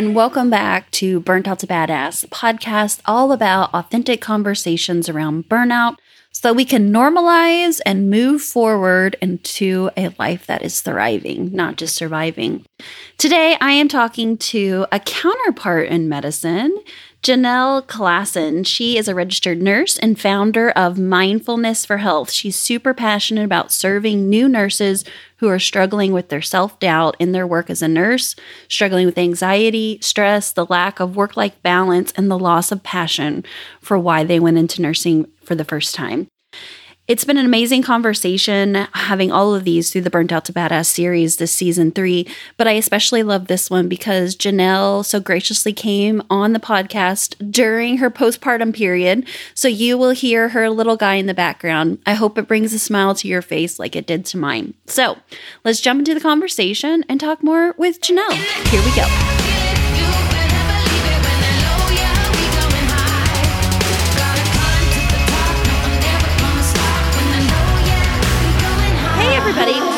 [0.00, 5.98] And welcome back to Burnt Out to Badass, podcast all about authentic conversations around burnout
[6.32, 11.96] so we can normalize and move forward into a life that is thriving, not just
[11.96, 12.64] surviving.
[13.18, 16.74] Today, I am talking to a counterpart in medicine.
[17.22, 18.66] Janelle Klassen.
[18.66, 22.30] She is a registered nurse and founder of Mindfulness for Health.
[22.30, 25.04] She's super passionate about serving new nurses
[25.36, 28.36] who are struggling with their self doubt in their work as a nurse,
[28.68, 33.44] struggling with anxiety, stress, the lack of work life balance, and the loss of passion
[33.82, 36.26] for why they went into nursing for the first time.
[37.10, 40.86] It's been an amazing conversation having all of these through the Burnt Out to Badass
[40.86, 42.24] series this season three.
[42.56, 47.96] But I especially love this one because Janelle so graciously came on the podcast during
[47.96, 49.26] her postpartum period.
[49.54, 51.98] So you will hear her little guy in the background.
[52.06, 54.74] I hope it brings a smile to your face like it did to mine.
[54.86, 55.18] So
[55.64, 58.34] let's jump into the conversation and talk more with Janelle.
[58.68, 59.39] Here we go.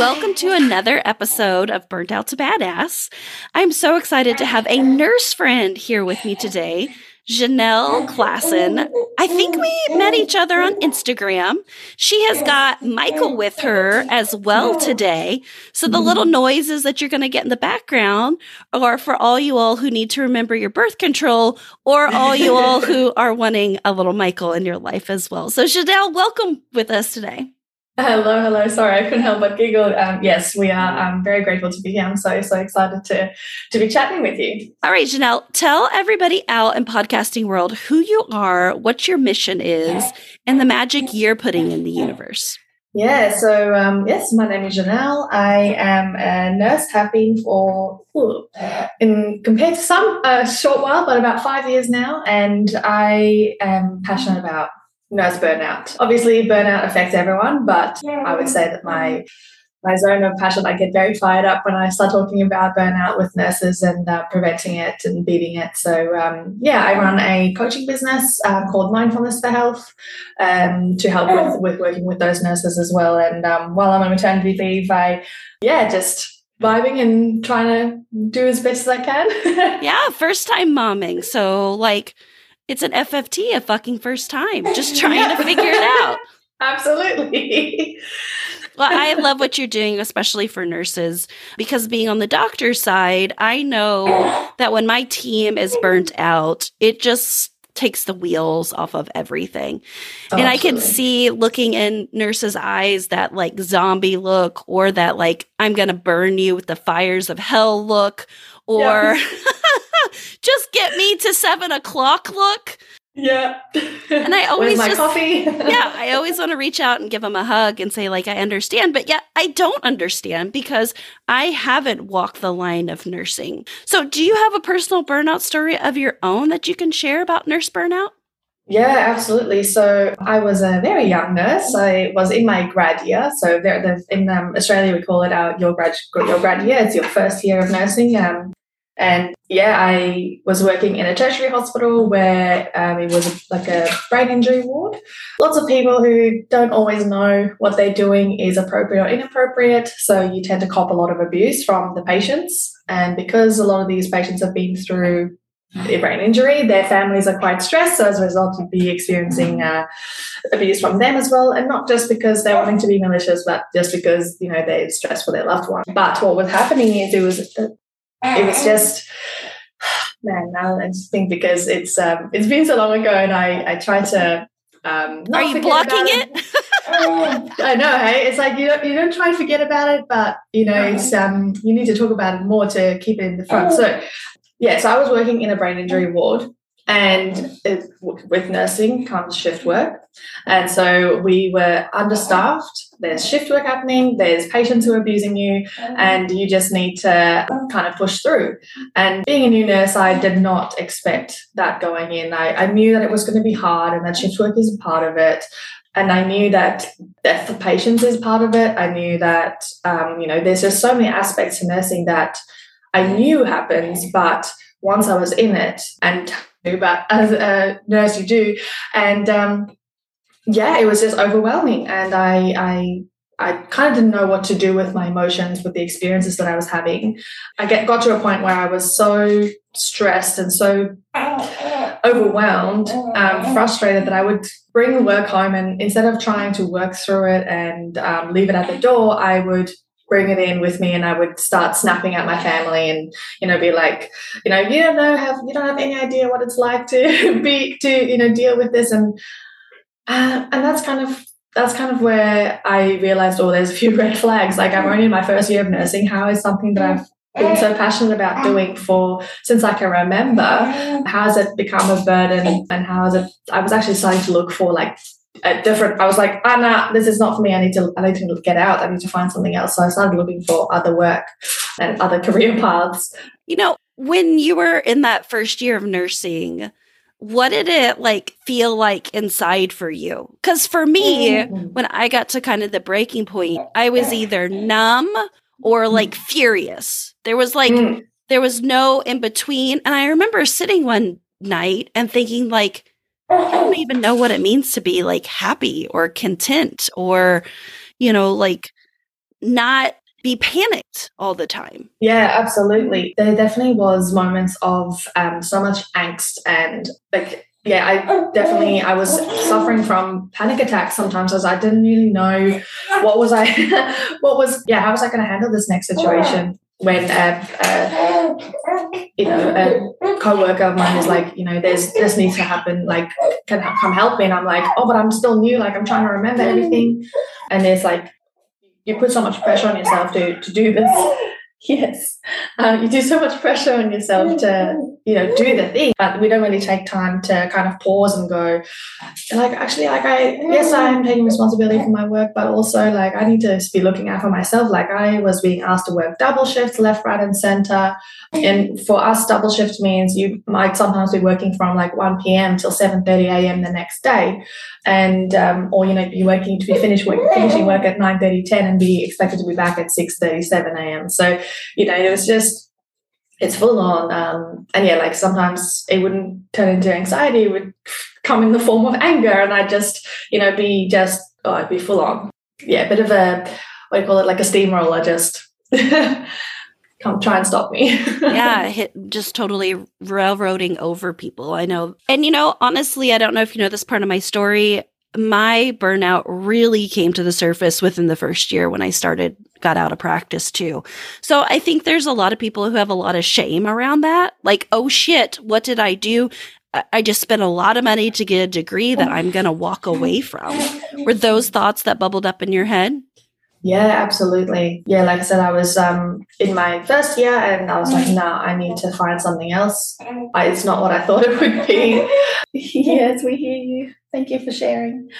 [0.02, 3.08] Welcome to another episode of Burnt Out to Badass.
[3.54, 6.92] I'm so excited to have a nurse friend here with me today,
[7.30, 8.90] Janelle Klassen.
[9.20, 11.54] I think we met each other on Instagram.
[11.96, 15.40] She has got Michael with her as well today.
[15.72, 18.38] So the little noises that you're going to get in the background
[18.72, 22.56] are for all you all who need to remember your birth control or all you
[22.56, 25.48] all who are wanting a little Michael in your life as well.
[25.48, 27.52] So Janelle, welcome with us today.
[27.98, 28.68] Hello, hello.
[28.68, 29.94] Sorry, I couldn't help but giggle.
[29.94, 30.98] Um, yes, we are.
[30.98, 32.04] I'm very grateful to be here.
[32.04, 33.30] I'm so so excited to
[33.70, 34.72] to be chatting with you.
[34.82, 39.60] All right, Janelle, tell everybody out in podcasting world who you are, what your mission
[39.60, 40.10] is,
[40.46, 42.58] and the magic you're putting in the universe.
[42.94, 43.36] Yeah.
[43.36, 45.28] So um, yes, my name is Janelle.
[45.30, 46.90] I am a nurse.
[46.92, 48.00] Have been for
[49.00, 54.00] in compared to some a short while, but about five years now, and I am
[54.02, 54.70] passionate about
[55.12, 55.96] nurse burnout.
[56.00, 59.24] Obviously, burnout affects everyone, but I would say that my
[59.84, 63.18] my zone of passion, I get very fired up when I start talking about burnout
[63.18, 65.72] with nurses and uh, preventing it and beating it.
[65.74, 69.92] So, um, yeah, I run a coaching business um, called Mindfulness for Health
[70.38, 73.18] um, to help with, with working with those nurses as well.
[73.18, 75.24] And um, while I'm on maternity leave, I,
[75.62, 79.82] yeah, just vibing and trying to do as best as I can.
[79.82, 81.24] yeah, first time momming.
[81.24, 82.14] So, like,
[82.72, 86.18] it's an FFT, a fucking first time, just trying to figure it out.
[86.60, 87.98] Absolutely.
[88.78, 91.28] well, I love what you're doing, especially for nurses,
[91.58, 96.70] because being on the doctor side, I know that when my team is burnt out,
[96.80, 99.82] it just takes the wheels off of everything.
[100.30, 105.18] Oh, and I can see looking in nurses' eyes that like zombie look or that
[105.18, 108.26] like I'm going to burn you with the fires of hell look
[108.66, 109.28] or yeah.
[110.42, 112.78] just get me to seven o'clock look.
[113.14, 113.60] Yeah.
[114.10, 115.20] And I always my just, coffee.
[115.44, 118.26] yeah, I always want to reach out and give them a hug and say, like,
[118.26, 120.94] I understand, but yet I don't understand because
[121.28, 123.66] I haven't walked the line of nursing.
[123.84, 127.20] So, do you have a personal burnout story of your own that you can share
[127.22, 128.10] about nurse burnout?
[128.68, 129.64] Yeah, absolutely.
[129.64, 131.74] So I was a very young nurse.
[131.74, 133.30] I was in my grad year.
[133.38, 133.60] So
[134.08, 136.78] in um, Australia, we call it our your grad your grad year.
[136.78, 138.16] It's your first year of nursing.
[138.16, 138.52] Um,
[138.98, 143.88] and yeah, I was working in a tertiary hospital where um, it was like a
[144.10, 144.96] brain injury ward.
[145.40, 149.88] Lots of people who don't always know what they're doing is appropriate or inappropriate.
[149.98, 152.70] So you tend to cop a lot of abuse from the patients.
[152.88, 155.36] And because a lot of these patients have been through
[155.74, 157.96] a brain injury, their families are quite stressed.
[157.96, 159.86] So as a result, you'd be experiencing uh,
[160.52, 161.52] abuse from them as well.
[161.52, 164.90] And not just because they're wanting to be malicious, but just because, you know, they're
[164.90, 165.82] stressed for their loved one.
[165.94, 167.56] But what was happening is it was
[168.22, 169.08] it was just
[170.22, 173.72] man now i just think because it's um it's been so long ago and i
[173.72, 174.48] i try to
[174.84, 177.60] um are you blocking it, it?
[177.60, 178.26] i know hey?
[178.26, 181.12] It's like you don't you don't try and forget about it but you know it's
[181.12, 183.72] um you need to talk about it more to keep it in the front.
[183.72, 184.00] So
[184.58, 186.48] yeah so i was working in a brain injury ward
[186.92, 190.02] and it, with nursing comes shift work
[190.46, 195.66] and so we were understaffed there's shift work happening, there's patients who are abusing you,
[195.78, 198.56] and you just need to kind of push through.
[198.94, 202.32] And being a new nurse, I did not expect that going in.
[202.32, 204.78] I, I knew that it was going to be hard and that shift work is
[204.80, 205.44] part of it.
[205.96, 206.86] And I knew that
[207.24, 208.78] death of patients is part of it.
[208.78, 212.38] I knew that, um, you know, there's just so many aspects to nursing that
[212.94, 214.50] I knew happens, but
[214.80, 216.32] once I was in it and
[216.64, 218.56] but as a nurse you do
[218.94, 219.76] and um,
[220.46, 221.86] yeah, it was just overwhelming.
[221.86, 223.02] And I, I,
[223.38, 226.48] I kind of didn't know what to do with my emotions, with the experiences that
[226.48, 227.18] I was having.
[227.58, 230.96] I get got to a point where I was so stressed and so
[232.04, 236.66] overwhelmed, um, frustrated that I would bring the work home and instead of trying to
[236.66, 239.70] work through it and um, leave it at the door, I would
[240.12, 243.10] bring it in with me and I would start snapping at my family and
[243.40, 244.10] you know be like
[244.44, 247.40] you know you don't know have you don't have any idea what it's like to
[247.46, 248.92] be to you know deal with this.
[248.92, 249.18] And
[250.06, 251.24] uh, and that's kind of
[251.54, 254.58] that's kind of where I realized oh there's a few red flags.
[254.58, 256.06] Like I'm only in my first year of nursing.
[256.06, 260.50] How is something that I've been so passionate about doing for since I can remember
[261.06, 264.32] how has it become a burden and how has it I was actually starting to
[264.32, 264.98] look for like
[265.42, 267.54] a different i was like ah nah this is not for me.
[267.54, 268.80] I need to i need to get out.
[268.80, 269.76] I need to find something else.
[269.76, 271.24] So i started looking for other work
[271.80, 273.14] and other career paths.
[273.46, 276.70] You know when you were in that first year of nursing
[277.18, 280.28] what did it like feel like inside for you?
[280.42, 281.66] Because for me mm-hmm.
[281.66, 285.10] when i got to kind of the breaking point i was either numb
[285.62, 287.14] or like furious.
[287.24, 288.02] There was like mm.
[288.28, 292.91] there was no in between and i remember sitting one night and thinking like
[293.50, 297.44] don't even know what it means to be like happy or content or,
[297.98, 298.72] you know, like
[299.40, 301.90] not be panicked all the time.
[302.00, 303.14] Yeah, absolutely.
[303.16, 308.94] There definitely was moments of um, so much angst and like yeah, I definitely I
[308.94, 309.16] was
[309.48, 312.60] suffering from panic attacks sometimes as I didn't really know
[313.02, 313.46] what was I
[314.20, 318.11] what was yeah how was I going to handle this next situation when a, a,
[319.16, 322.86] you know a co-worker of mine is like you know there's this needs to happen
[322.86, 323.10] like
[323.46, 324.24] can come help me?
[324.24, 327.04] And i'm like oh but i'm still new like i'm trying to remember everything.
[327.50, 328.10] And there's like
[328.84, 330.90] you put so much pressure on yourself to to do this
[331.68, 332.18] Yes,
[332.58, 336.20] uh, you do so much pressure on yourself to, you know, do the thing, but
[336.20, 338.62] we don't really take time to kind of pause and go,
[339.32, 343.14] like, actually, like, I, yes, I am taking responsibility for my work, but also, like,
[343.14, 344.70] I need to be looking out for myself.
[344.70, 347.94] Like, I was being asked to work double shifts, left, right, and center.
[348.32, 352.56] And for us, double shift means you might sometimes be working from like 1 p.m.
[352.56, 353.62] till seven thirty a.m.
[353.62, 354.44] the next day
[354.84, 358.18] and um, or you know you're working to be finished work, finishing work at 9
[358.18, 361.40] 30 10 and be expected to be back at 6 37 a.m so
[361.76, 362.70] you know it was just
[363.40, 367.72] it's full on um, and yeah like sometimes it wouldn't turn into anxiety it would
[368.24, 371.68] come in the form of anger and i'd just you know be just oh i'd
[371.68, 372.30] be full on.
[372.64, 373.40] Yeah a bit of a
[373.88, 375.48] what do you call it like a steamroller just
[377.02, 377.90] come try and stop me.
[378.20, 381.54] yeah, hit just totally railroading over people.
[381.54, 381.96] I know.
[382.08, 384.82] And you know, honestly, I don't know if you know this part of my story.
[385.14, 389.76] My burnout really came to the surface within the first year when I started got
[389.76, 390.82] out of practice too.
[391.20, 394.02] So I think there's a lot of people who have a lot of shame around
[394.02, 394.34] that.
[394.42, 396.30] Like, oh shit, what did I do?
[396.92, 399.52] I just spent a lot of money to get a degree that I'm going to
[399.52, 400.58] walk away from.
[401.04, 403.02] Were those thoughts that bubbled up in your head?
[403.62, 404.82] Yeah, absolutely.
[404.86, 408.08] Yeah, like I said, I was um, in my first year and I was like,
[408.08, 409.96] no, nah, I need to find something else.
[410.34, 412.08] I, it's not what I thought it would be.
[412.52, 413.94] yes, we hear you.
[414.10, 415.10] Thank you for sharing.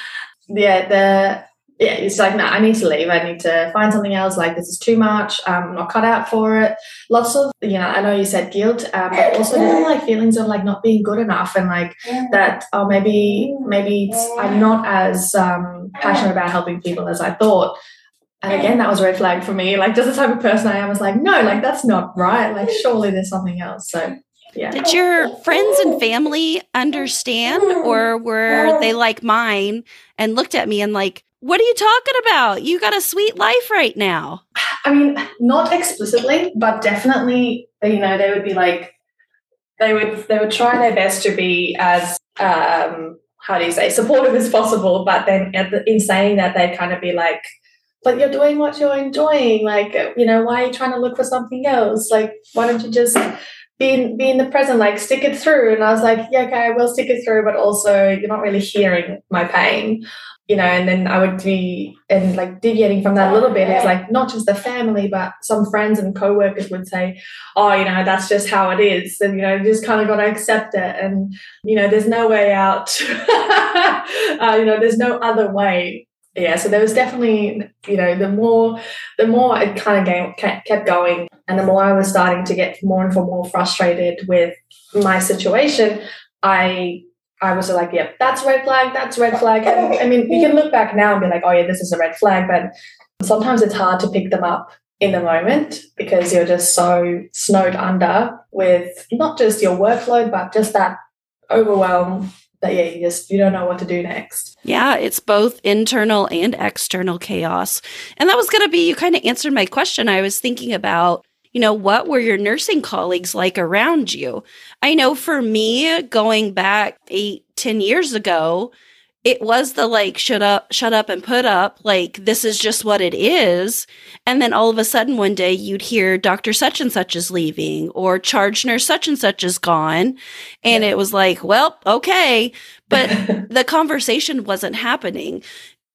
[0.48, 1.44] Yeah, the
[1.78, 3.08] yeah, it's like, no, nah, I need to leave.
[3.08, 4.36] I need to find something else.
[4.36, 5.40] Like, this is too much.
[5.46, 6.76] I'm not cut out for it.
[7.10, 10.46] Lots of, you know, I know you said guilt, um, but also like feelings of
[10.46, 11.96] like not being good enough and like
[12.30, 17.76] that, oh, maybe, maybe I'm not as um, passionate about helping people as I thought.
[18.42, 19.76] And again, that was a red flag for me.
[19.76, 22.52] Like, just the type of person I am was like, no, like that's not right.
[22.52, 23.90] Like, surely there's something else.
[23.90, 24.16] So
[24.54, 24.70] yeah.
[24.70, 29.84] Did your friends and family understand, or were they like mine
[30.18, 32.62] and looked at me and like, what are you talking about?
[32.62, 34.42] You got a sweet life right now.
[34.84, 38.92] I mean, not explicitly, but definitely, you know, they would be like,
[39.78, 43.88] they would they would try their best to be as um, how do you say
[43.88, 47.42] supportive as possible, but then the, in saying that, they'd kind of be like,
[48.04, 49.64] but you're doing what you're enjoying.
[49.64, 52.11] Like, you know, why are you trying to look for something else?
[52.11, 53.16] Like, why don't you just
[53.78, 55.75] be in, be in the present, like stick it through?
[55.75, 58.42] And I was like, yeah, okay, I will stick it through, but also you're not
[58.42, 60.04] really hearing my pain,
[60.49, 60.64] you know.
[60.64, 64.11] And then I would be and like deviating from that a little bit is like
[64.11, 67.21] not just the family, but some friends and co-workers would say,
[67.54, 70.09] oh, you know, that's just how it is, and you know, you just kind of
[70.09, 71.32] got to accept it, and
[71.62, 72.90] you know, there's no way out.
[73.09, 78.28] uh, you know, there's no other way yeah so there was definitely you know the
[78.28, 78.80] more
[79.18, 82.78] the more it kind of kept going and the more i was starting to get
[82.82, 84.54] more and more frustrated with
[84.94, 86.00] my situation
[86.42, 87.02] i
[87.42, 89.64] i was like yeah, that's red flag that's red flag.
[89.64, 91.92] And i mean you can look back now and be like oh yeah this is
[91.92, 92.72] a red flag but
[93.26, 94.70] sometimes it's hard to pick them up
[95.00, 100.52] in the moment because you're just so snowed under with not just your workload but
[100.52, 100.96] just that
[101.50, 102.32] overwhelm
[102.62, 104.57] that yeah, you just you don't know what to do next.
[104.64, 107.83] Yeah, it's both internal and external chaos.
[108.16, 110.09] And that was going to be you kind of answered my question.
[110.09, 114.42] I was thinking about you know, what were your nursing colleagues like around you?
[114.81, 118.73] I know for me, going back eight, ten years ago,
[119.25, 122.85] it was the like shut up shut up and put up like this is just
[122.85, 123.87] what it is.
[124.26, 127.31] And then all of a sudden one day you'd hear dr such and such is
[127.31, 130.17] leaving or charge nurse such and such is gone.
[130.64, 130.91] And yeah.
[130.91, 132.52] it was like well okay.
[132.88, 133.09] But
[133.50, 135.43] the conversation wasn't happening.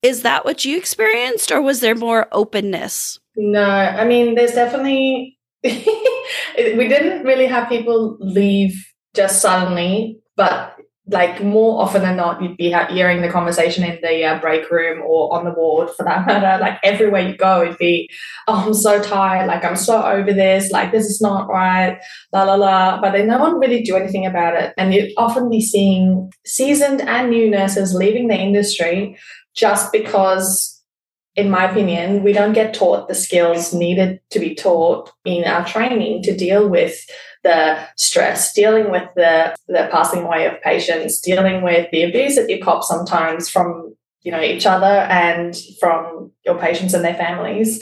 [0.02, 3.20] Is that what you experienced or was there more openness?
[3.36, 10.77] No i mean there's definitely we didn't really have people leave just suddenly but
[11.10, 15.02] like more often than not, you'd be hearing the conversation in the uh, break room
[15.06, 16.62] or on the ward for that matter.
[16.62, 18.10] Like everywhere you go, it'd be,
[18.48, 19.48] oh, I'm so tired.
[19.48, 20.70] Like I'm so over this.
[20.70, 21.98] Like this is not right.
[22.34, 23.02] La la la.
[23.02, 24.74] But then no one really do anything about it.
[24.78, 29.18] And you'd often be seeing seasoned and new nurses leaving the industry
[29.56, 30.74] just because
[31.38, 35.64] in my opinion, we don't get taught the skills needed to be taught in our
[35.64, 37.00] training to deal with
[37.48, 42.50] the stress, dealing with the, the passing away of patients, dealing with the abuse that
[42.50, 47.82] you cop sometimes from you know each other and from your patients and their families.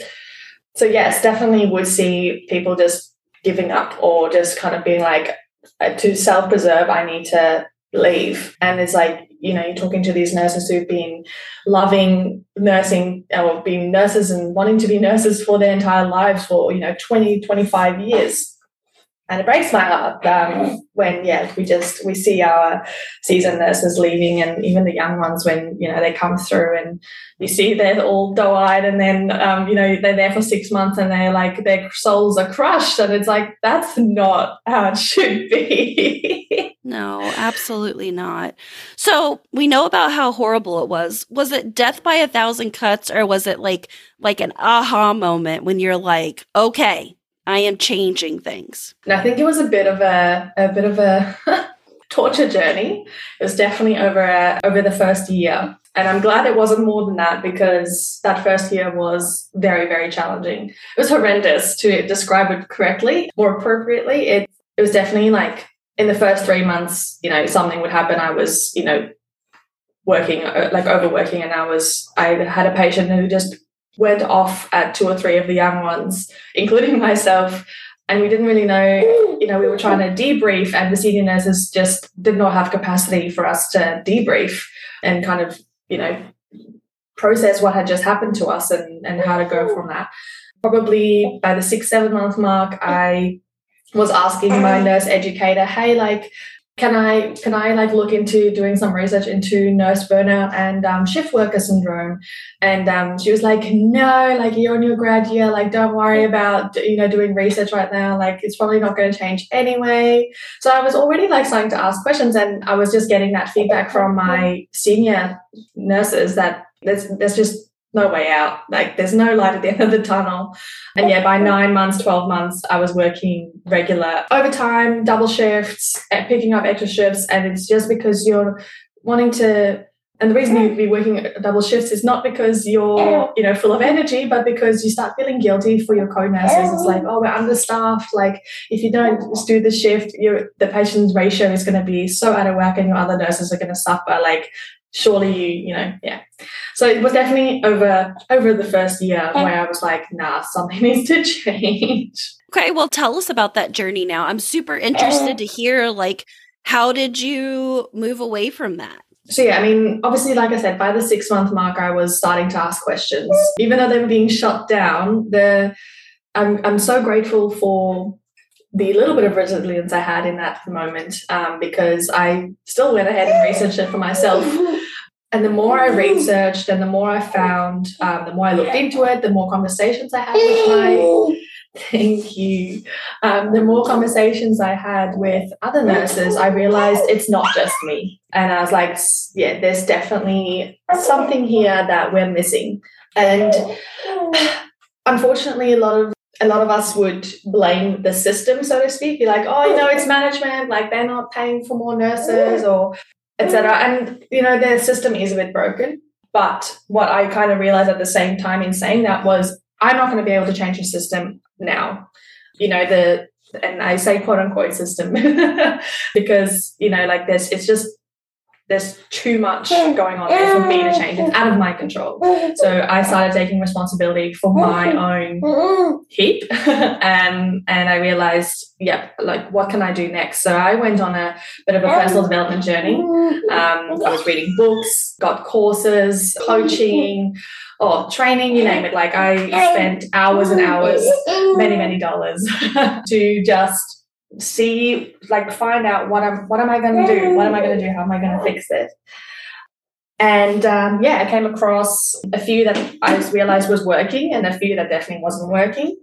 [0.76, 5.34] So yes, definitely would see people just giving up or just kind of being like
[5.80, 8.56] uh, to self-preserve, I need to leave.
[8.60, 11.24] And it's like, you know, you're talking to these nurses who've been
[11.66, 16.72] loving nursing or being nurses and wanting to be nurses for their entire lives for,
[16.72, 18.55] you know, 20, 25 years
[19.28, 22.86] and it breaks my heart um, when yeah we just we see our
[23.22, 27.02] seasoned nurses leaving and even the young ones when you know they come through and
[27.38, 30.98] you see they're all doe-eyed and then um, you know they're there for six months
[30.98, 32.98] and they're like their souls are crushed.
[32.98, 36.72] And it's like that's not how it should be.
[36.86, 38.54] No absolutely not.
[38.94, 41.26] So we know about how horrible it was.
[41.28, 43.88] Was it death by a thousand cuts or was it like
[44.20, 47.15] like an aha moment when you're like okay
[47.46, 48.94] I am changing things.
[49.04, 51.36] And I think it was a bit of a a bit of a
[52.08, 53.06] torture journey.
[53.40, 55.76] It was definitely over a, over the first year.
[55.94, 60.10] And I'm glad it wasn't more than that because that first year was very, very
[60.10, 60.68] challenging.
[60.70, 64.28] It was horrendous to describe it correctly or appropriately.
[64.28, 68.20] It, it was definitely like in the first three months, you know, something would happen.
[68.20, 69.08] I was, you know,
[70.04, 73.56] working, uh, like overworking, and I was, I had a patient who just
[73.96, 77.66] went off at two or three of the young ones, including myself.
[78.08, 81.24] And we didn't really know, you know, we were trying to debrief, and the senior
[81.24, 84.64] nurses just did not have capacity for us to debrief
[85.02, 86.22] and kind of, you know,
[87.16, 90.08] process what had just happened to us and, and how to go from that.
[90.62, 93.40] Probably by the six, seven month mark, I
[93.92, 96.30] was asking my nurse educator, hey, like,
[96.76, 101.06] can I can I like look into doing some research into nurse burnout and um,
[101.06, 102.18] shift worker syndrome?
[102.60, 106.24] And um, she was like, no, like you're on your grad year, like don't worry
[106.24, 108.18] about you know doing research right now.
[108.18, 110.30] Like it's probably not going to change anyway.
[110.60, 113.48] So I was already like starting to ask questions, and I was just getting that
[113.48, 115.40] feedback from my senior
[115.76, 117.65] nurses that there's just
[117.96, 118.60] no way out.
[118.70, 120.56] Like there's no light at the end of the tunnel.
[120.96, 126.24] And yeah, by nine months, 12 months, I was working regular overtime, double shifts, eh,
[126.28, 127.26] picking up extra shifts.
[127.28, 128.60] And it's just because you're
[129.02, 129.86] wanting to
[130.18, 133.72] and the reason you'd be working double shifts is not because you're, you know, full
[133.72, 136.72] of energy, but because you start feeling guilty for your co-nurses.
[136.72, 138.14] It's like, oh, we're understaffed.
[138.14, 142.08] Like, if you don't do the shift, your the patient's ratio is going to be
[142.08, 144.18] so out of whack, and your other nurses are going to suffer.
[144.22, 144.50] Like,
[144.92, 146.20] surely you, you know, yeah.
[146.74, 150.78] So it was definitely over over the first year where I was like, nah, something
[150.82, 152.34] needs to change.
[152.52, 154.26] Okay, well, tell us about that journey now.
[154.26, 156.24] I'm super interested to hear, like,
[156.62, 159.02] how did you move away from that?
[159.28, 162.16] So yeah, I mean, obviously, like I said, by the six month mark, I was
[162.16, 163.30] starting to ask questions.
[163.58, 165.74] Even though they were being shut down, the
[166.34, 168.18] I'm I'm so grateful for
[168.72, 173.08] the little bit of resilience I had in that moment um, because I still went
[173.08, 174.44] ahead and researched it for myself.
[175.32, 178.74] And the more I researched and the more I found, um, the more I looked
[178.74, 181.36] into it, the more conversations I had with my
[181.76, 182.82] Thank you.
[183.22, 188.20] Um, the more conversations I had with other nurses, I realized it's not just me.
[188.32, 188.96] And I was like,
[189.34, 192.80] yeah, there's definitely something here that we're missing.
[193.14, 193.52] And
[195.06, 199.18] unfortunately, a lot of a lot of us would blame the system, so to speak,
[199.18, 202.94] be like, oh, you know, it's management, like they're not paying for more nurses or
[203.38, 203.72] etc.
[203.72, 206.00] And you know, their system is a bit broken.
[206.32, 209.96] But what I kind of realized at the same time in saying that was I'm
[209.96, 212.08] not going to be able to change the system now.
[212.58, 213.28] You know, the
[213.62, 215.12] and I say quote unquote system
[216.14, 217.86] because, you know, like this, it's just
[218.68, 221.18] there's too much going on there for me to change.
[221.20, 222.20] It's out of my control.
[222.56, 229.50] So I started taking responsibility for my own heap, and and I realized, yeah, like
[229.52, 230.42] what can I do next?
[230.42, 232.94] So I went on a bit of a personal development journey.
[232.94, 237.36] Um, I was reading books, got courses, coaching
[237.78, 238.94] or training, you name it.
[238.94, 241.06] Like I spent hours and hours,
[241.56, 242.42] many, many dollars
[243.08, 243.95] to just
[244.38, 247.34] see like find out what I'm what am I gonna do?
[247.34, 247.88] What am I gonna do?
[247.88, 248.90] How am I gonna fix it?
[250.18, 254.46] And um, yeah, I came across a few that I just realized was working and
[254.46, 255.98] a few that definitely wasn't working.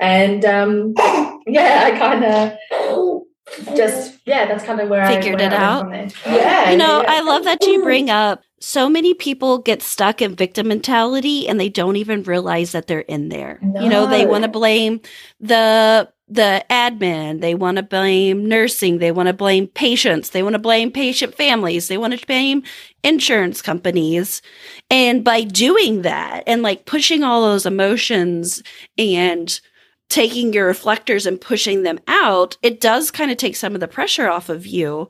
[0.00, 0.94] And um,
[1.46, 2.52] yeah, I kind of
[3.76, 5.90] just yeah, that's kind of where figured I figured it out.
[6.26, 7.12] Yeah, you know, yeah.
[7.12, 8.42] I love that you bring up.
[8.60, 13.00] So many people get stuck in victim mentality and they don't even realize that they're
[13.00, 13.60] in there.
[13.62, 13.80] No.
[13.80, 15.00] You know, they want to blame
[15.40, 20.52] the the admin, they want to blame nursing, they want to blame patients, they want
[20.52, 22.62] to blame patient families, they want to blame
[23.02, 24.42] insurance companies.
[24.90, 28.62] And by doing that and like pushing all those emotions
[28.98, 29.58] and
[30.08, 33.88] taking your reflectors and pushing them out, it does kind of take some of the
[33.88, 35.08] pressure off of you.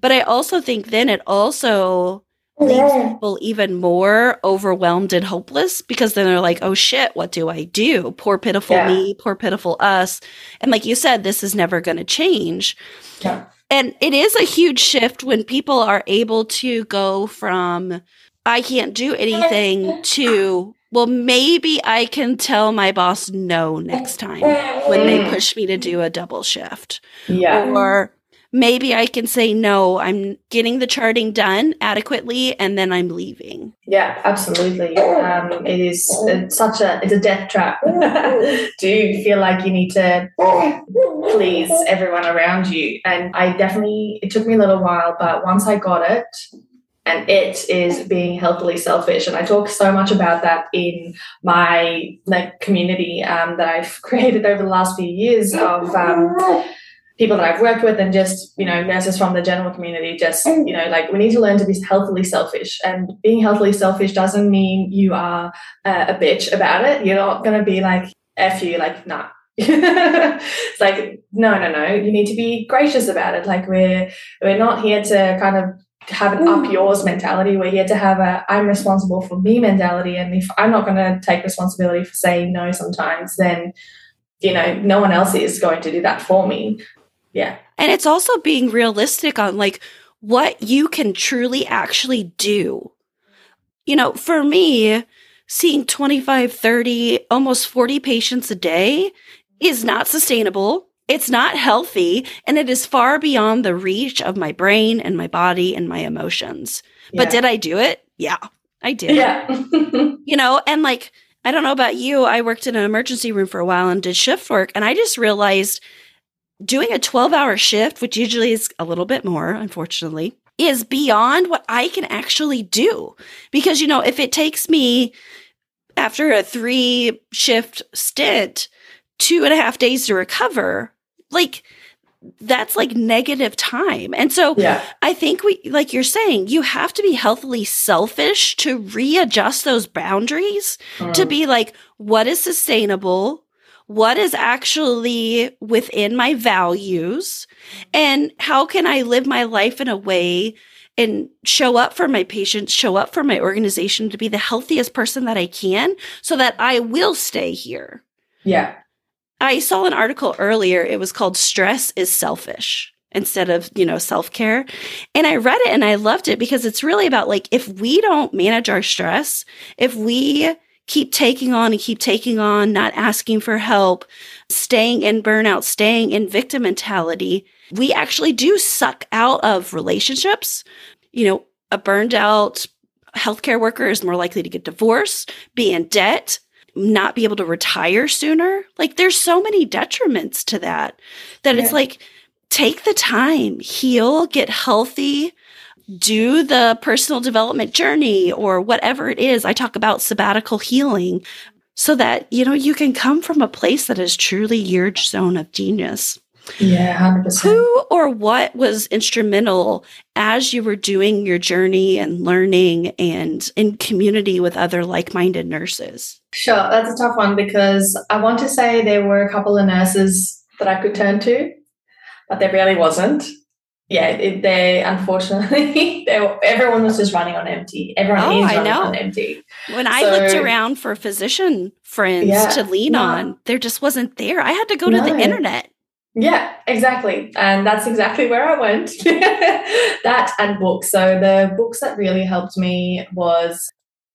[0.00, 2.22] But I also think then it also
[2.58, 7.48] leaves people even more overwhelmed and hopeless because then they're like, oh shit, what do
[7.48, 8.12] I do?
[8.12, 8.88] Poor pitiful yeah.
[8.88, 10.20] me, poor pitiful us.
[10.60, 12.76] And like you said, this is never going to change.
[13.20, 13.46] Yeah.
[13.68, 18.00] And it is a huge shift when people are able to go from,
[18.46, 24.42] I can't do anything to, well, maybe I can tell my boss no next time
[24.88, 25.30] when they mm.
[25.30, 27.00] push me to do a double shift.
[27.28, 27.70] Yeah.
[27.70, 28.12] Or
[28.52, 33.74] maybe I can say, no, I'm getting the charting done adequately and then I'm leaving.
[33.86, 34.96] Yeah, absolutely.
[34.96, 36.06] Um, it is
[36.48, 37.80] such a, it's a death trap.
[38.78, 40.30] Do you feel like you need to
[41.30, 43.00] please everyone around you?
[43.04, 46.26] And I definitely, it took me a little while, but once I got it,
[47.06, 49.28] and it is being healthily selfish.
[49.28, 54.44] And I talk so much about that in my like, community um, that I've created
[54.44, 56.36] over the last few years of um,
[57.16, 60.44] people that I've worked with and just, you know, nurses from the general community, just,
[60.46, 62.80] you know, like we need to learn to be healthily selfish.
[62.84, 65.52] And being healthily selfish doesn't mean you are
[65.84, 67.06] uh, a bitch about it.
[67.06, 69.28] You're not going to be like, F you, like, nah.
[69.58, 71.94] it's like, no, no, no.
[71.94, 73.46] You need to be gracious about it.
[73.46, 74.10] Like we're,
[74.42, 76.72] we're not here to kind of have an up hmm.
[76.72, 77.56] yours mentality.
[77.56, 80.16] We're here to have a I'm responsible for me mentality.
[80.16, 83.72] And if I'm not going to take responsibility for saying no sometimes, then
[84.40, 86.80] you know, no one else is going to do that for me.
[87.32, 87.56] Yeah.
[87.78, 89.80] And it's also being realistic on like
[90.20, 92.92] what you can truly actually do.
[93.86, 95.04] You know, for me,
[95.46, 99.12] seeing 25, 30, almost 40 patients a day
[99.60, 100.85] is not sustainable.
[101.08, 105.28] It's not healthy and it is far beyond the reach of my brain and my
[105.28, 106.82] body and my emotions.
[107.12, 107.22] Yeah.
[107.22, 108.04] But did I do it?
[108.18, 108.38] Yeah,
[108.82, 109.14] I did.
[109.14, 109.46] Yeah.
[110.24, 111.12] you know, and like,
[111.44, 112.24] I don't know about you.
[112.24, 114.72] I worked in an emergency room for a while and did shift work.
[114.74, 115.80] And I just realized
[116.64, 121.48] doing a 12 hour shift, which usually is a little bit more, unfortunately, is beyond
[121.48, 123.14] what I can actually do.
[123.52, 125.12] Because, you know, if it takes me
[125.96, 128.68] after a three shift stint,
[129.18, 130.92] two and a half days to recover,
[131.30, 131.62] like,
[132.40, 134.14] that's like negative time.
[134.14, 134.84] And so yeah.
[135.02, 139.86] I think we, like you're saying, you have to be healthily selfish to readjust those
[139.86, 141.12] boundaries mm.
[141.12, 143.44] to be like, what is sustainable?
[143.86, 147.46] what is actually within my values
[147.94, 150.54] and how can I live my life in a way
[150.98, 154.92] and show up for my patients, show up for my organization to be the healthiest
[154.94, 158.02] person that I can so that I will stay here.
[158.44, 158.76] Yeah.
[159.40, 160.82] I saw an article earlier.
[160.82, 164.66] It was called Stress is Selfish instead of, you know, self-care.
[165.14, 168.00] And I read it and I loved it because it's really about like if we
[168.00, 169.44] don't manage our stress,
[169.78, 170.54] if we
[170.86, 174.04] keep taking on and keep taking on, not asking for help,
[174.48, 180.62] staying in burnout, staying in victim mentality, we actually do suck out of relationships.
[181.12, 182.66] You know, a burned out
[183.16, 186.38] healthcare worker is more likely to get divorced, be in debt,
[186.76, 188.64] not be able to retire sooner.
[188.78, 191.00] Like there's so many detriments to that
[191.42, 191.62] that yeah.
[191.62, 191.98] it's like
[192.50, 195.32] take the time, heal, get healthy,
[195.98, 199.44] do the personal development journey or whatever it is.
[199.44, 201.24] I talk about sabbatical healing
[201.74, 205.36] so that, you know, you can come from a place that is truly your zone
[205.36, 206.18] of genius.
[206.58, 207.42] Yeah, 100%.
[207.42, 213.76] Who or what was instrumental as you were doing your journey and learning and in
[213.78, 216.20] community with other like minded nurses?
[216.32, 219.66] Sure, that's a tough one because I want to say there were a couple of
[219.66, 221.50] nurses that I could turn to,
[222.28, 223.24] but there really wasn't.
[223.88, 227.94] yeah, it, they unfortunately they, everyone was just running on empty.
[227.96, 229.42] Everyone Oh, is running on empty.
[229.70, 233.00] When I looked around for physician friends Yeah, to lean no.
[233.02, 234.40] on, there just wasn't there.
[234.40, 235.70] I had to go to the internet.
[236.18, 237.30] Yeah, exactly.
[237.36, 238.90] And that's exactly where I went.
[239.04, 240.90] that and books.
[240.90, 243.70] So the books that really helped me was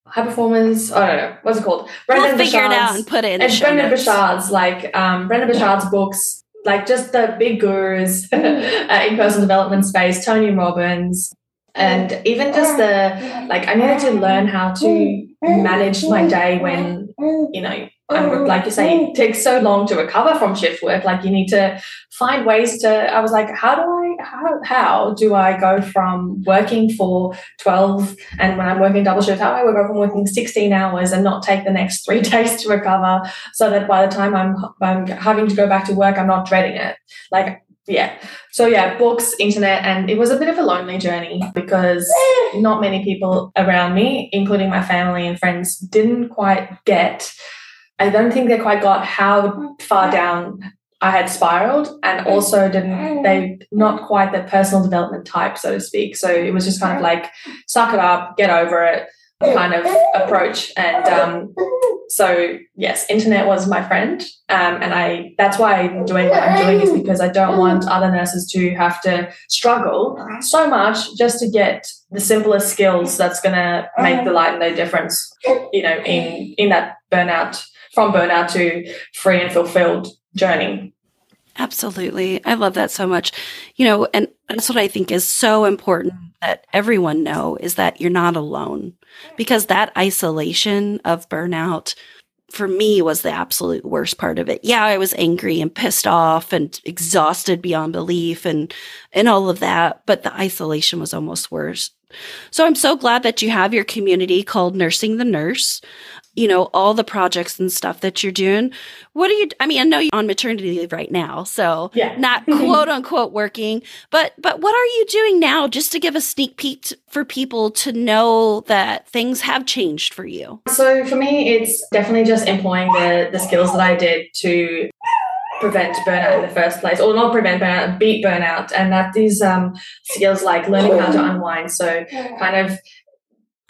[0.08, 0.92] High Performance.
[0.92, 1.90] I don't know what's it called.
[2.10, 4.04] we'll figure it out and put it in It's Brendon notes.
[4.04, 9.86] Burchard's, like um, Brendon Burchard's books, like just the big gurus uh, in personal development
[9.86, 11.32] space, Tony Robbins,
[11.76, 13.68] and even just the like.
[13.68, 17.14] I needed to learn how to manage my day when
[17.54, 17.88] you know.
[18.12, 21.04] I'm, oh, like you say, it takes so long to recover from shift work.
[21.04, 22.90] Like you need to find ways to.
[22.90, 24.16] I was like, how do I?
[24.24, 29.42] How how do I go from working for twelve and when I'm working double shift,
[29.42, 32.62] how do I go from working sixteen hours and not take the next three days
[32.64, 33.22] to recover?
[33.54, 36.48] so that by the time I'm I'm having to go back to work, I'm not
[36.48, 36.98] dreading it.
[37.32, 38.14] Like yeah.
[38.52, 42.08] So yeah, books, internet, and it was a bit of a lonely journey because
[42.56, 47.34] not many people around me, including my family and friends, didn't quite get.
[48.02, 53.22] I don't think they quite got how far down I had spiraled, and also didn't
[53.22, 56.16] they not quite the personal development type, so to speak.
[56.16, 57.30] So it was just kind of like
[57.68, 59.08] suck it up, get over it,
[59.40, 59.86] kind of
[60.16, 60.72] approach.
[60.78, 61.54] And um,
[62.10, 66.66] so yes, internet was my friend, um, and I that's why I'm doing what I'm
[66.66, 71.38] doing is because I don't want other nurses to have to struggle so much just
[71.40, 75.32] to get the simplest skills that's going to make the light and no difference.
[75.72, 80.94] You know, in in that burnout from burnout to free and fulfilled journey.
[81.58, 82.44] Absolutely.
[82.46, 83.32] I love that so much.
[83.76, 88.00] You know, and that's what I think is so important that everyone know is that
[88.00, 88.94] you're not alone
[89.36, 91.96] because that isolation of burnout
[92.52, 94.60] for me was the absolute worst part of it.
[94.64, 98.74] Yeah, I was angry and pissed off and exhausted beyond belief and
[99.14, 101.92] and all of that, but the isolation was almost worse.
[102.50, 105.82] So I'm so glad that you have your community called Nursing the Nurse.
[106.34, 108.72] You know, all the projects and stuff that you're doing.
[109.14, 112.16] What are you I mean, I know you're on maternity leave right now, so Yeah.
[112.18, 116.22] not quote unquote working, but but what are you doing now just to give a
[116.22, 120.62] sneak peek t- for people to know that things have changed for you?
[120.70, 124.90] So for me, it's definitely just employing the the skills that I did to
[125.60, 129.42] prevent burnout in the first place, or not prevent burnout, beat burnout, and that is
[129.44, 131.72] um, skills like learning how to unwind.
[131.72, 132.04] So
[132.40, 132.80] kind of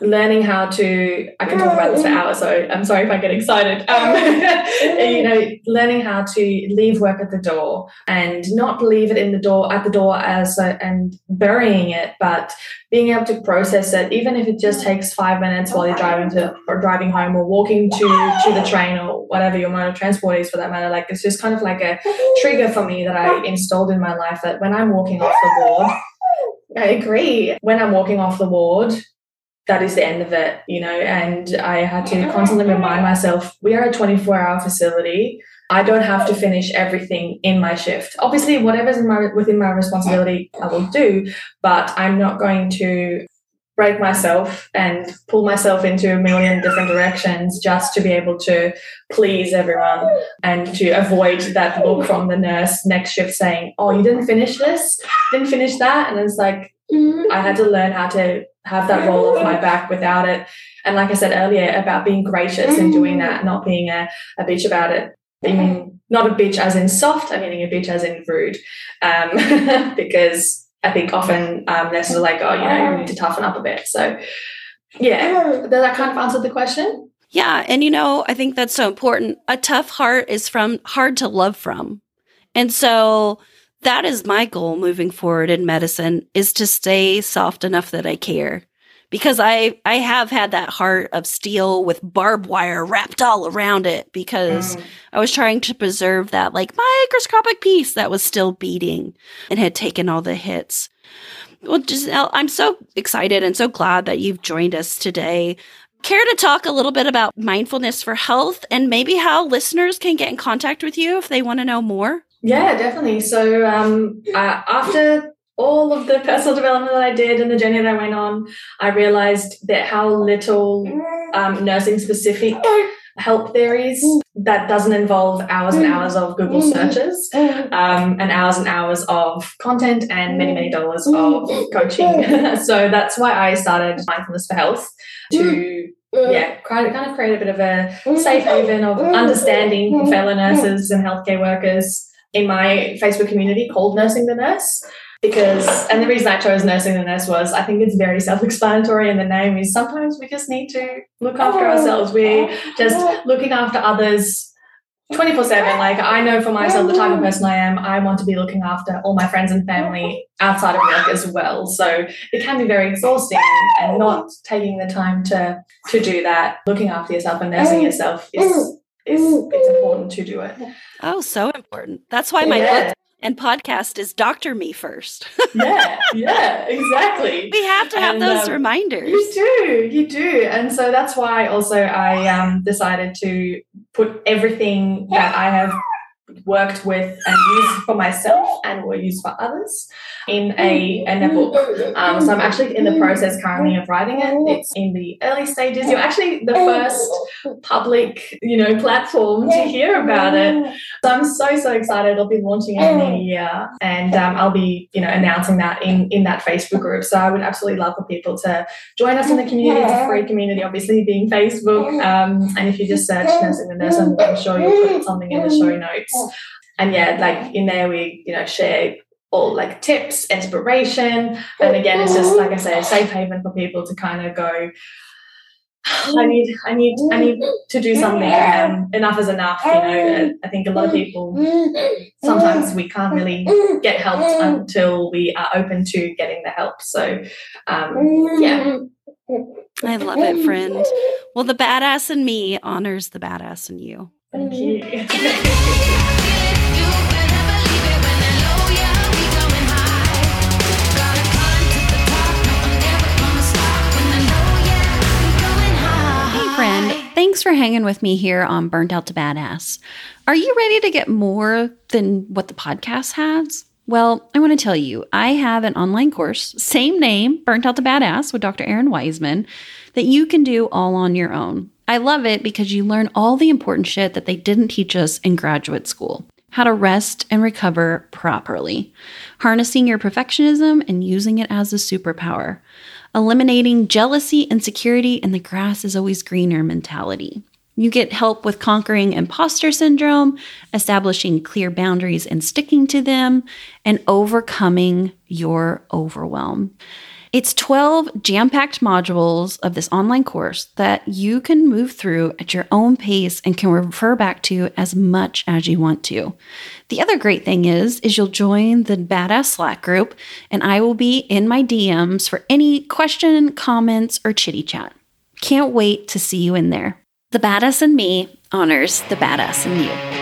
[0.01, 3.17] learning how to i can talk about this for hours so i'm sorry if i
[3.17, 3.85] get excited.
[3.91, 4.15] Um,
[4.99, 9.31] you know learning how to leave work at the door and not leave it in
[9.31, 12.53] the door at the door as a, and burying it but
[12.89, 16.29] being able to process it even if it just takes five minutes while you're driving
[16.29, 17.97] to or driving home or walking to
[18.45, 20.89] to the train or whatever your mode of transport is for that matter.
[20.89, 21.99] Like it's just kind of like a
[22.41, 25.65] trigger for me that i installed in my life that when i'm walking off the
[25.65, 25.91] ward
[26.77, 27.57] I agree.
[27.61, 28.93] When I'm walking off the ward,
[29.67, 33.55] that is the end of it, you know, and I had to constantly remind myself
[33.61, 35.41] we are a 24 hour facility.
[35.69, 38.15] I don't have to finish everything in my shift.
[38.19, 43.25] Obviously, whatever's in my, within my responsibility, I will do, but I'm not going to
[43.77, 48.73] break myself and pull myself into a million different directions just to be able to
[49.11, 50.05] please everyone
[50.43, 54.57] and to avoid that look from the nurse next shift saying, Oh, you didn't finish
[54.57, 54.99] this,
[55.31, 56.11] didn't finish that.
[56.11, 59.89] And it's like, I had to learn how to have that roll off my back
[59.89, 60.47] without it.
[60.85, 64.43] And like I said earlier, about being gracious and doing that, not being a, a
[64.43, 65.13] bitch about it.
[65.43, 68.57] I mean, not a bitch as in soft, I'm meaning a bitch as in rude.
[69.01, 73.15] Um, because I think often um, nurses are like, oh, you know, you need to
[73.15, 73.87] toughen up a bit.
[73.87, 74.19] So,
[74.99, 77.09] yeah, does that kind of answer the question?
[77.29, 79.39] Yeah, and you know, I think that's so important.
[79.47, 82.01] A tough heart is from hard to love from.
[82.53, 83.39] And so
[83.81, 88.15] that is my goal moving forward in medicine is to stay soft enough that I
[88.15, 88.63] care.
[89.09, 93.85] Because I I have had that heart of steel with barbed wire wrapped all around
[93.85, 94.83] it because Mm.
[95.13, 99.13] I was trying to preserve that like microscopic piece that was still beating
[99.49, 100.87] and had taken all the hits.
[101.61, 105.57] Well, Janelle, I'm so excited and so glad that you've joined us today.
[106.03, 110.15] Care to talk a little bit about mindfulness for health and maybe how listeners can
[110.15, 112.23] get in contact with you if they want to know more?
[112.41, 113.19] Yeah, definitely.
[113.19, 117.77] So um, uh, after all of the personal development that I did and the journey
[117.77, 118.47] that I went on,
[118.79, 120.87] I realized that how little
[121.33, 122.55] um, nursing specific
[123.17, 124.03] help there is
[124.35, 129.53] that doesn't involve hours and hours of Google searches um, and hours and hours of
[129.61, 132.23] content and many, many dollars of coaching.
[132.63, 134.89] so that's why I started Mindfulness for Health
[135.33, 139.91] to yeah, kind of, kind of create a bit of a safe haven of understanding
[139.91, 144.83] for fellow nurses and healthcare workers in my Facebook community called Nursing the Nurse.
[145.21, 149.09] because and the reason I chose nursing the nurse was I think it's very self-explanatory
[149.09, 151.71] and the name is sometimes we just need to look after oh.
[151.71, 152.11] ourselves.
[152.11, 152.73] We're oh.
[152.77, 153.21] just oh.
[153.25, 154.47] looking after others
[155.13, 157.77] 24 7 like i know for myself the type of person i am.
[157.77, 161.27] I want to be looking after all my friends and family outside of work as
[161.27, 161.67] well.
[161.67, 163.39] So it can be very exhausting
[163.81, 166.57] and not taking the time to to do that.
[166.65, 170.55] Looking after yourself and nursing yourself is is it's important to do it
[171.01, 172.87] oh so important that's why my yeah.
[172.87, 175.27] book and podcast is Doctor Me First.
[175.53, 177.49] yeah, yeah, exactly.
[177.51, 179.09] We have to have and, those um, reminders.
[179.09, 183.61] You do, you do, and so that's why also I um, decided to
[183.93, 185.71] put everything that I have
[186.45, 189.87] worked with and used for myself and will use for others
[190.27, 191.55] in a, in a book.
[191.95, 194.57] Um, so I'm actually in the process currently of writing it.
[194.57, 195.89] It's in the early stages.
[195.89, 197.11] You're actually the first
[197.63, 200.73] public, you know, platform to hear about it.
[201.03, 202.17] So I'm so, so excited.
[202.17, 205.83] I'll be launching it in the year and um, I'll be, you know, announcing that
[205.83, 207.03] in, in that Facebook group.
[207.03, 209.81] So I would absolutely love for people to join us in the community.
[209.81, 211.87] It's a free community, obviously being Facebook.
[212.03, 215.31] Um, and if you just search Nursing the Nurse, I'm, I'm sure you'll put something
[215.31, 216.33] in the show notes.
[216.77, 218.95] And yeah, like in there we, you know, share
[219.31, 221.37] all like tips, inspiration.
[221.59, 224.35] And again, it's just like I say, a safe haven for people to kind of
[224.35, 224.69] go,
[225.83, 227.39] I need, I need, I need
[227.69, 228.21] to do something.
[228.21, 229.61] And enough is enough.
[229.65, 231.35] You know, I think a lot of people
[232.23, 233.47] sometimes we can't really
[233.81, 236.81] get help until we are open to getting the help.
[236.81, 237.23] So,
[237.67, 238.77] um, yeah.
[239.83, 240.85] I love it, friend.
[241.33, 244.11] Well, the badass in me honors the badass in you.
[244.31, 246.27] Thank you.
[257.31, 259.79] Thanks for hanging with me here on Burnt Out to Badass.
[260.27, 263.63] Are you ready to get more than what the podcast has?
[263.87, 267.77] Well, I want to tell you, I have an online course, same name, Burnt Out
[267.77, 268.65] to Badass with Dr.
[268.65, 269.45] Erin Weisman,
[269.93, 271.71] that you can do all on your own.
[271.87, 275.19] I love it because you learn all the important shit that they didn't teach us
[275.19, 278.93] in graduate school how to rest and recover properly,
[279.39, 282.59] harnessing your perfectionism and using it as a superpower
[283.13, 287.43] eliminating jealousy, insecurity, and the grass is always greener mentality.
[287.75, 290.37] You get help with conquering imposter syndrome,
[290.73, 293.43] establishing clear boundaries and sticking to them,
[293.85, 296.75] and overcoming your overwhelm.
[297.33, 302.53] It's 12 jam packed modules of this online course that you can move through at
[302.53, 306.35] your own pace and can refer back to as much as you want to.
[306.91, 310.13] The other great thing is, is you'll join the Badass Slack group
[310.51, 314.93] and I will be in my DMs for any question, comments, or chitty chat.
[315.39, 316.99] Can't wait to see you in there.
[317.31, 320.20] The Badass in Me honors the Badass in You.